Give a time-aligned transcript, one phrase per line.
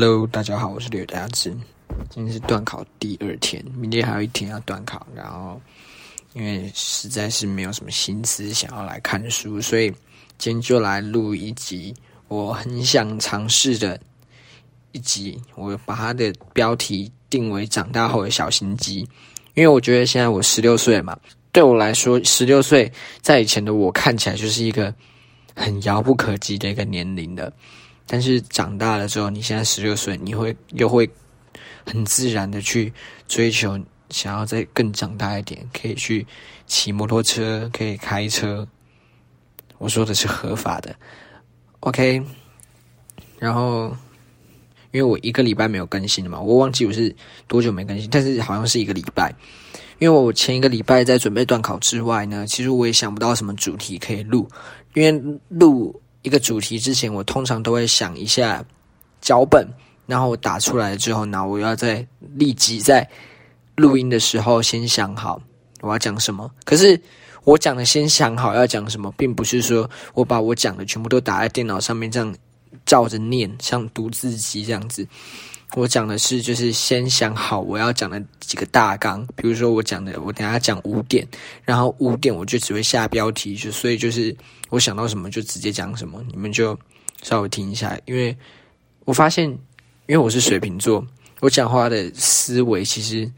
[0.00, 1.52] Hello，大家好，我是刘大志。
[2.08, 5.04] 今天是断考第二天，明天还有一天要断考。
[5.12, 5.60] 然后，
[6.34, 9.90] 因为实在是没有什么心思想要来看书，所以
[10.38, 11.92] 今天就来录一集
[12.28, 14.00] 我很想尝试的
[14.92, 15.36] 一集。
[15.56, 19.00] 我把它的标题定为“长大后的小心机”，
[19.54, 21.18] 因为我觉得现在我十六岁嘛，
[21.50, 24.94] 对我来说，十六岁在以前的我看起来就是一个
[25.56, 27.52] 很遥不可及的一个年龄的。
[28.10, 31.08] 但是长大了之后，你现在十六岁，你会又会
[31.84, 32.90] 很自然的去
[33.28, 36.26] 追求，想要再更长大一点，可以去
[36.66, 38.66] 骑摩托车，可以开车。
[39.76, 40.96] 我说的是合法的
[41.80, 42.22] ，OK。
[43.38, 43.94] 然后，
[44.90, 47.14] 因为我一个礼拜没有更新了嘛，我忘记我是
[47.46, 49.30] 多久没更新，但是好像是一个礼拜。
[49.98, 54.48] 因为我前一个礼拜在准备断考之外呢，其实我也想不到什么主题可以录，
[54.94, 56.00] 因为录。
[56.22, 58.64] 一个主题之前，我通常都会想一下
[59.20, 59.66] 脚本，
[60.06, 63.08] 然后我打出来之后，那我要在立即在
[63.76, 65.40] 录音的时候先想好
[65.80, 66.50] 我要讲什么。
[66.64, 67.00] 可是
[67.44, 72.34] 我讲的先想好要讲什么，并不是说我把我讲的全部都打在电脑上面这样
[72.88, 75.06] 照着念，像读字机这样子。
[75.74, 81.28] 我讲的是，就是先想好我要讲的几个大纲，比如说我讲的，我等下讲五点，
[81.62, 84.34] 然后五点我就只会下标题，就所以就是
[84.70, 86.76] 我想到什么就直接讲什么，你们就
[87.22, 88.34] 稍微听一下，因为
[89.04, 89.44] 我发现，
[90.06, 91.06] 因为我是水瓶座，
[91.40, 93.30] 我讲话的思维其实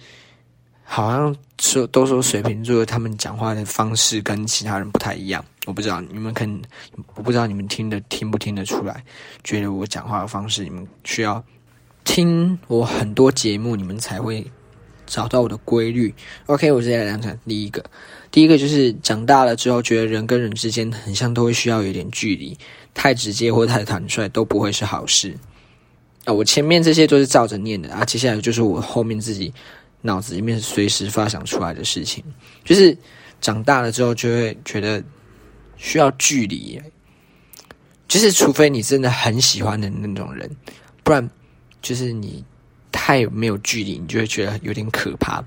[0.84, 6.61] 好像说都说水瓶座他们讲话的方式跟其他人不太一样，我不知道你们可能，
[7.14, 9.05] 我不知道你们听的听不听得出来，
[9.44, 11.42] 觉得我讲话的方式你们需要。
[12.03, 14.44] 听我很多节目，你们才会
[15.06, 16.12] 找到我的规律。
[16.47, 17.84] OK，我直接来讲讲第一个。
[18.31, 22.56] 第一个就是长大了之后，觉得人跟人之间很像，都会需要有点距离。
[22.94, 25.37] 太直接或太坦率都不会是好事。
[26.25, 29.53] 啊，我前面这些都是照着念的啊，接下来就是我后面自己
[30.03, 32.22] 脑子里面随时发想出来的事情。
[32.65, 32.97] 就是
[33.41, 35.03] 长大了之后，就会觉得
[35.77, 36.81] 需要距离。
[38.09, 40.50] 就是除非你真的很喜欢的那种人，
[41.03, 41.28] 不然。
[41.83, 42.44] 就是你
[42.93, 45.43] 太没有距离，你就会觉得有点可怕。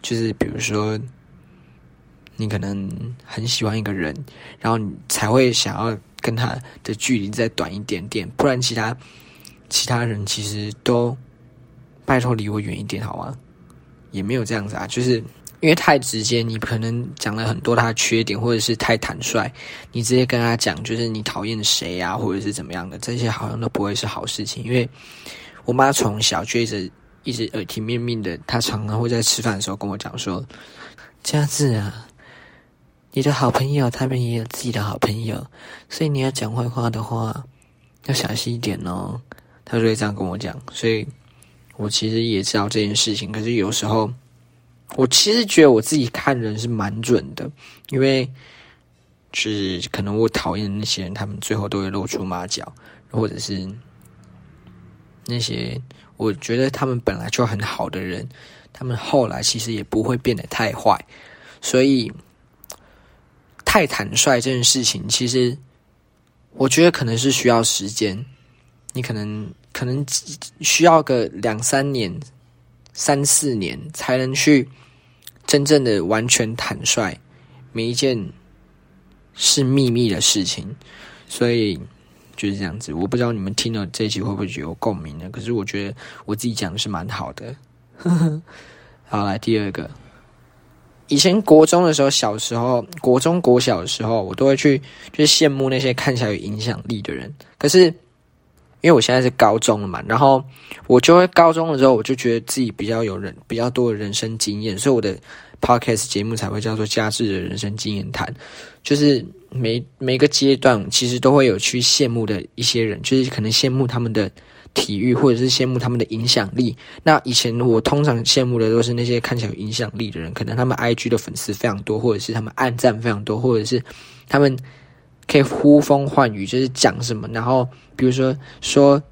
[0.00, 0.98] 就是比如说，
[2.36, 2.90] 你可能
[3.22, 4.16] 很喜欢一个人，
[4.58, 8.96] 然后你才会想要跟他的距离再短一点点，不然其他
[9.68, 11.14] 其他人其实都
[12.06, 13.36] 拜托离我远一点好吗？
[14.10, 15.18] 也没有这样子啊，就是
[15.60, 19.50] 因为太直接，你可能讲了很多他的缺点，或者是太坦率，
[19.92, 24.88] 你直接跟他讲，就是你讨厌谁啊，或者是怎么样的，这些好像都不会是好事情，因为。
[25.64, 26.88] 我妈从小就一直
[27.24, 30.46] 一直耳提面命的，她常常会在吃饭的时候跟我讲说
[31.24, 32.06] ：“佳志啊，
[33.10, 35.44] 你的好朋友他们也有自己的好朋友，
[35.88, 37.44] 所以你要讲坏话的话
[38.04, 39.20] 要小心一点哦。”
[39.66, 41.04] 她就会这样跟我讲，所以
[41.76, 43.30] 我其实也知道这件事情。
[43.30, 44.12] 可是有时候，
[44.96, 47.50] 我其实觉得我自己看人是蛮准的，
[47.90, 48.28] 因为
[49.32, 52.72] 是可能我讨厌的那些人，他们最后都会露出马脚，
[53.10, 53.68] 或者是。
[55.28, 55.76] 那些
[56.18, 58.28] 我觉得他们本来就很好的人，
[58.72, 61.04] 他们后来其实也不会变得太坏，
[61.60, 62.12] 所以
[63.64, 65.58] 太坦率这件事情，其实
[66.52, 68.24] 我觉得可能是需要时间，
[68.92, 70.04] 你可能可能
[70.60, 72.10] 需要个两三年、
[72.94, 74.66] 三四年才能去
[75.46, 77.14] 真正的完全坦率
[77.72, 78.16] 每一件
[79.34, 80.74] 是秘密的事情，
[81.28, 81.78] 所以。
[82.38, 85.26] 就是这样子，我不知道你们听了这一集会不会有共鸣呢？
[85.32, 87.56] 可是我觉得我自己讲的是蛮好的。
[89.08, 89.90] 好，来第二个，
[91.08, 94.78] 以前国中的时候，小时候，国中国小的时候，我都会去
[95.14, 97.34] 就是羡慕那些看起来有影响力的人。
[97.56, 97.90] 可是
[98.86, 100.42] 因为我现在是高中了嘛，然后
[100.86, 105.16] 我就会高中的时候，我就觉得自己比较有人比较多的人生经验，所以我的
[105.60, 108.32] podcast 节目才会叫做“加智的人生经验谈”，
[108.82, 109.24] 就是。
[109.48, 114.30] 每每个阶段其实都会有去羡慕的一些人，就是可能羡慕他们的
[114.74, 116.76] 体育，或者是羡慕他们的影响力。
[117.02, 123.82] 那以前我通常羡慕的都是那些看起来有影响力的人，可能他们 IG 的粉丝非常多，或者是他们暗赞非常多，或者是
[124.28, 124.54] 他们
[125.26, 129.02] 可以呼风唤雨，就是讲什么，然后比如说说，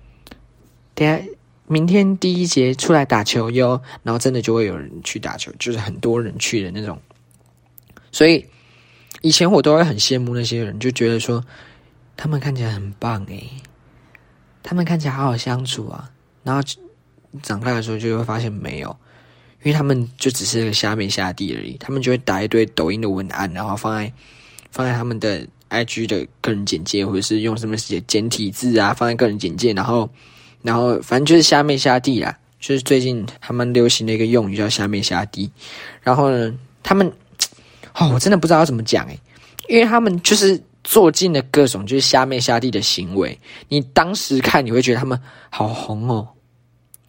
[0.94, 1.22] 等下
[1.66, 7.00] 明天第一节出来打球哟，然后真的就会有人去打球，就是很多人去的那种，
[8.12, 8.46] 所以。
[9.22, 11.42] 以前我都会很羡慕那些人，就觉得说
[12.14, 13.48] 他们看起来很棒诶，
[14.62, 16.10] 他们看起来好好相处啊。
[16.42, 16.60] 然后
[17.42, 18.94] 长大的时候就会发现没有，
[19.62, 21.74] 因为他们就只是个下面下地而已。
[21.78, 24.12] 他们就会打一堆抖音的文案，然后放在
[24.70, 30.08] 放在他们的 IG 的个人简介，或者是用什么写简体字啊，放在个人简介，然后
[30.62, 35.50] 然后反正就是虾妹虾弟啦，就是最近他们流行的一个用语叫虾妹虾弟。
[36.02, 37.06] 然后呢，他们
[37.94, 39.18] 哦，我真的不知道要怎么讲诶，
[39.68, 43.36] 因为他们就是做尽了各种就是虾妹虾弟的行为。
[43.68, 45.20] 你当时看你会觉得他们
[45.50, 46.28] 好红哦。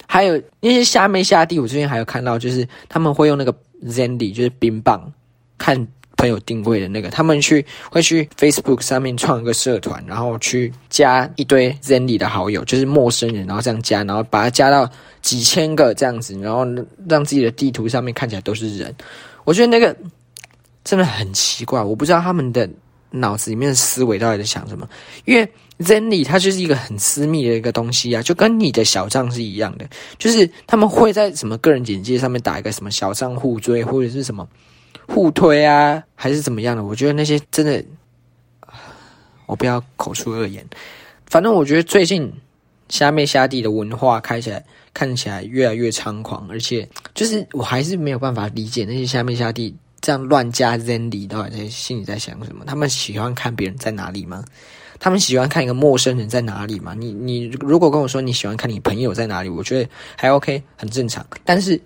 [0.08, 3.54] 还有那些虾妹虾弟，我最近还有看到，就是他们会用那个
[3.86, 5.12] Zandy，就是冰棒
[5.58, 5.88] 看。
[6.26, 14.90] 朋友定位的那个，他们去会去 Facebook 上面创一个社团，然后去加一堆 Zenly 的好友，就是陌生人，然后这样加，然后把它加到
[15.22, 16.66] 几千个这样子，然后
[17.08, 18.94] 让自己的地图上面看起来都是人。
[19.44, 19.96] 我觉得那个
[20.84, 22.68] 真的很奇怪，我不知道他们的
[23.12, 24.90] 脑子里面的思维到底在想什么。
[25.26, 25.48] 因为
[25.80, 29.88] Zenly 它就是一个很私密的一个东西啊，就跟你的小账是一样的，
[30.18, 34.48] 就是他们会在什么个人简介上面打一个什么小账户追或者是什么。
[35.08, 36.84] 互推啊，还是怎么样的？
[36.84, 37.84] 我觉得那些真的，
[39.46, 40.66] 我不要口出恶言。
[41.28, 42.32] 反正我觉得最近
[42.90, 44.64] 虾妹虾弟的文化开起来
[44.94, 52.66] 看起来越来越猖狂，而且就是我还是没有办法理解那些虾妹虾弟这样乱加 Zenly 到底在心里在想什么？
[52.66, 54.44] 他们喜欢看别人在哪里吗？
[55.00, 56.96] 他们喜欢看一个陌生人在哪里吗？
[56.98, 61.26] 你你如果跟我说你喜欢看你朋友在哪里，我觉得还 OK，很正常。
[61.44, 61.80] 但是。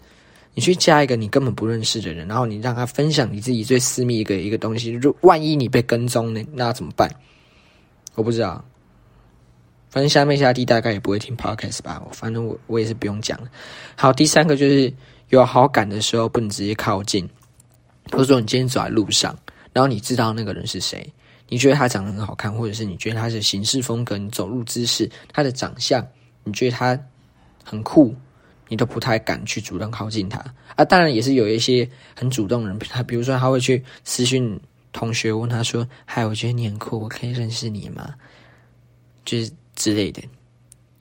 [0.60, 6.46] 你去加一个你根本不认识的人，然后你让他分享你自己最私密一个一个东西，如万一你被跟踪呢？
[6.52, 7.10] 那怎么办？
[8.16, 8.62] 我不知道。
[9.90, 12.04] 反正下面下弟大概也不会听 podcast 吧。
[12.12, 13.40] 反正我我也是不用讲。
[13.96, 14.94] 好，第三个就是
[15.30, 17.26] 有好感的时候不能直接靠近。
[18.12, 19.34] 或者说你今天走在路上，
[19.72, 21.10] 然后你知道那个人是谁，
[21.48, 26.06] 你觉得他长得很好看，或者是你觉得他的行事风格、你走路姿势、他的长相，
[26.44, 27.00] 你觉得他
[27.64, 28.14] 很酷。
[28.70, 30.40] 你都不太敢去主动靠近他
[30.76, 30.86] 啊！
[30.86, 34.58] 当然也是有一些很主动人，他比如说他会去私讯
[34.94, 38.14] 同学问他说：“嗨，我觉得你很酷，我可以认识你吗？”
[39.26, 40.22] 就是之类的。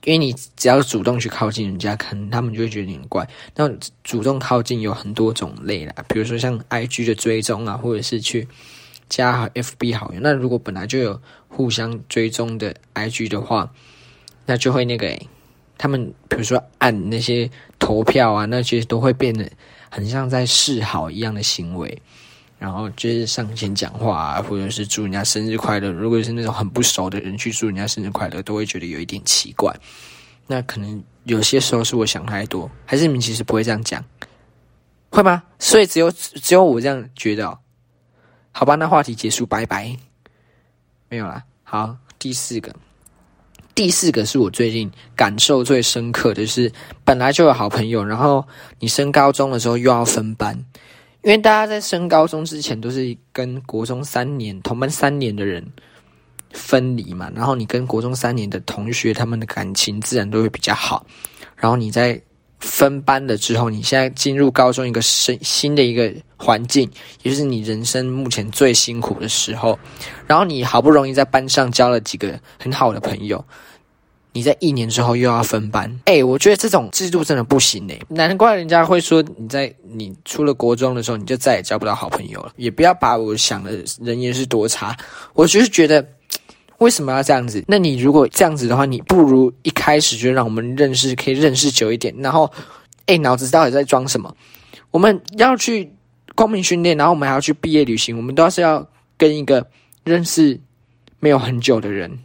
[0.05, 3.27] 因为你只要主动去靠近人家，可能他们就会觉得你很怪。
[3.55, 3.69] 那
[4.03, 8.47] 主动靠近有很多种类啦，比如说像 I G 的追踪啊，或者是去
[9.09, 10.19] 加好 F B 好友。
[10.21, 13.71] 那如果本来就有互相追踪的 I G 的话，
[14.45, 15.15] 那就会那个。
[15.79, 17.49] 他们比如说按那些
[17.79, 19.49] 投票啊，那些都会变得
[19.89, 22.01] 很像在示好一样的行为，
[22.57, 25.89] 然后就是上前讲话啊，或者是祝人家生日快乐。
[25.89, 29.73] 如果是那种很不熟的人去祝人家生日快乐，都会觉得有一点奇怪。
[30.45, 34.03] 那可能有些时候是我想太多，还是你们其实不会这样讲，
[35.09, 35.41] 会吗？
[35.59, 37.57] 所以只有只有我这样觉得。
[38.51, 39.95] 好吧，那话题结束，拜拜。
[41.07, 41.41] 没有啦。
[41.63, 42.75] 好，第四个。
[43.79, 46.69] 第四个是我最近感受最深刻的是，
[47.05, 48.45] 本来就有好朋友，然后
[48.77, 50.53] 你升高中的时候又要分班，
[51.23, 55.65] 因为大家在升高中之前都是跟国中三年同班三年的人
[56.51, 61.05] 分离嘛，然后你跟国中三年的同学他们的感情自然都会比较好，
[61.55, 62.21] 然后你在
[62.59, 66.91] 分班了之后，你现在进入高中一个新新的一个环境，
[67.23, 69.79] 也就是你人生目前最辛苦的时候，
[70.27, 73.41] 然后你好不容易在班上交了几个很好的朋友。
[74.31, 82.53] 你在一年之后又要分班，哎，我觉得这种制度真的不行哎，难怪人家会说你在你出了国中的时候你就再也交不到好朋友了。
[82.55, 83.71] 也不要把我想的
[84.01, 84.95] 人缘是多差，
[85.33, 86.05] 我就是觉得
[86.77, 87.63] 为什么要这样子？
[87.67, 92.15] 那你如果这样子的话，你不如一开始就让我们认识，可以认识久一点。
[92.19, 92.49] 然后，
[93.07, 94.33] 哎，脑子到底在装什么？
[94.91, 95.91] 我们要去
[96.35, 98.87] 公民训练，然后我们还要去毕业旅行，我们都是要
[99.17, 99.65] 跟一个
[100.03, 100.57] 认识
[101.19, 102.17] 没有很久的人。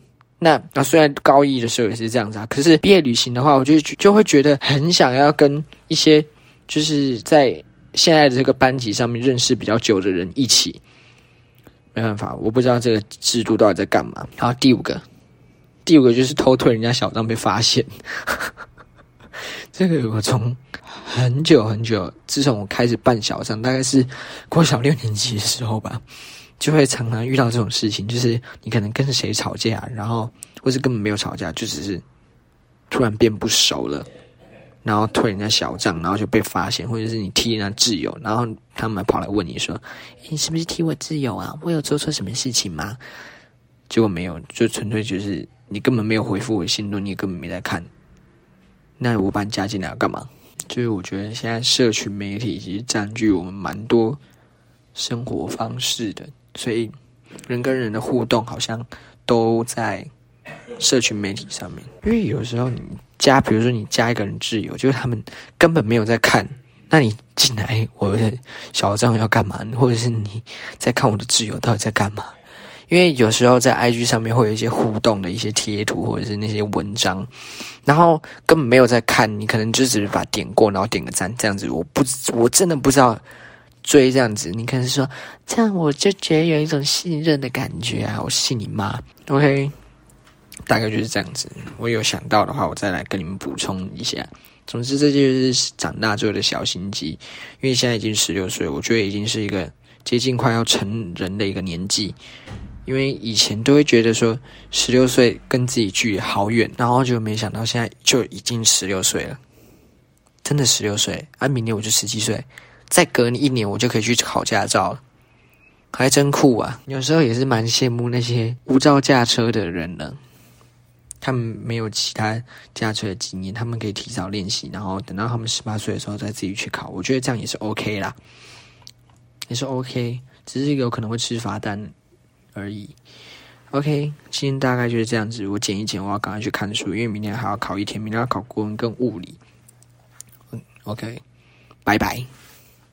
[0.44, 6.22] 那啊，虽然高一的时候也是这样子啊，可是毕业旅行的话，我就就会觉得很想要跟一些
[6.68, 10.78] 就是在现在的这个班级上面认识比较久的人一起。
[11.94, 14.26] 没办法，我不知道这个制度到底在干嘛。
[14.36, 15.00] 然后第五个，
[15.82, 17.82] 第五个就是偷退人家小账被发现。
[19.72, 20.54] 这个我从
[21.06, 24.04] 很久很久，自从我开始办小账，大概是
[24.50, 25.98] 过小六年级的时候吧。
[26.58, 30.30] 就会常常遇到这种事情，就是你可能跟谁吵架，然后
[30.62, 32.00] 或是根本没有吵架，就只是
[32.88, 34.04] 突然变不熟了，
[34.82, 39.78] 然后退人家小账，然后就被发现，或者是你踢人家挚友，然后他们跑来问你说
[40.30, 41.54] ：“你是不是踢我挚友啊？
[41.60, 42.96] 我有做错什么事情吗？”
[43.90, 47.84] 结果没有，就纯粹就是你根本没有回复我信，你根本没在看。
[48.96, 50.28] 那我把你加进来干嘛？
[50.66, 54.18] 就是我觉得现在社群媒体其实占据我们蛮多
[54.94, 56.26] 生活方式的。
[56.54, 56.90] 所以，
[57.48, 58.84] 人跟人的互动好像
[59.26, 60.06] 都在
[60.78, 61.82] 社群媒体上面。
[62.04, 62.80] 因为有时候你
[63.18, 65.22] 加，比如说你加一个人挚友，就是他们
[65.58, 66.48] 根本没有在看，
[66.88, 68.32] 那你进来我的
[68.72, 69.60] 小账要干嘛？
[69.76, 70.42] 或者是你
[70.78, 72.24] 在看我的挚友到底在干嘛？
[72.88, 77.26] 因为有时候在 IG 上面会有一些互动的一些贴图或者是那些文章，
[77.84, 81.68] 然后根本没有在看，你可能就只是把点过，然后点个赞这样子。
[81.70, 83.18] 我不，我真的不知道
[83.84, 84.50] 追这样子。
[84.50, 85.08] 你可能说
[85.46, 88.20] 这样，我就觉得有一种信任的感觉啊！
[88.20, 89.70] 我信你妈，OK，
[90.66, 91.48] 大概就是这样子。
[91.76, 94.26] 我有想到的话，我再来跟你们补充一下。
[94.66, 97.10] 总之，这就是长大之后的小心机。
[97.60, 99.70] 因为现在已经十六岁，我觉得已经是一个
[100.02, 102.12] 接近快要成人的一个年纪。
[102.86, 104.38] 因为以前都会觉得说
[104.70, 109.38] 十六岁跟自己距离好远，然后就没想到现在就已经十六岁了，
[110.42, 111.48] 真的十六岁啊！
[111.48, 112.44] 明年我就十七岁，
[112.88, 115.02] 再隔你一年我就可以去考驾照了，
[115.92, 116.80] 还真酷啊！
[116.86, 120.16] 有时候也是蛮羡慕那些无照驾车的人呢。
[121.20, 122.42] 他们没有其他
[122.74, 126.90] 驾车的经验，他们可以提早练习，然后等到他们十八岁的时候再自己去考。
[126.90, 128.14] 我觉得这样也是 OK 啦，
[129.48, 131.90] 也是 OK，只是有可能会吃罚单
[132.52, 132.94] 而已。
[133.70, 135.46] OK，今天大概就是这样子。
[135.46, 139.34] 我剪一剪，我要赶快去看书，因为明天还要考一天，明天要考国文跟物理。
[140.50, 141.22] 嗯，OK，
[141.82, 142.22] 拜拜。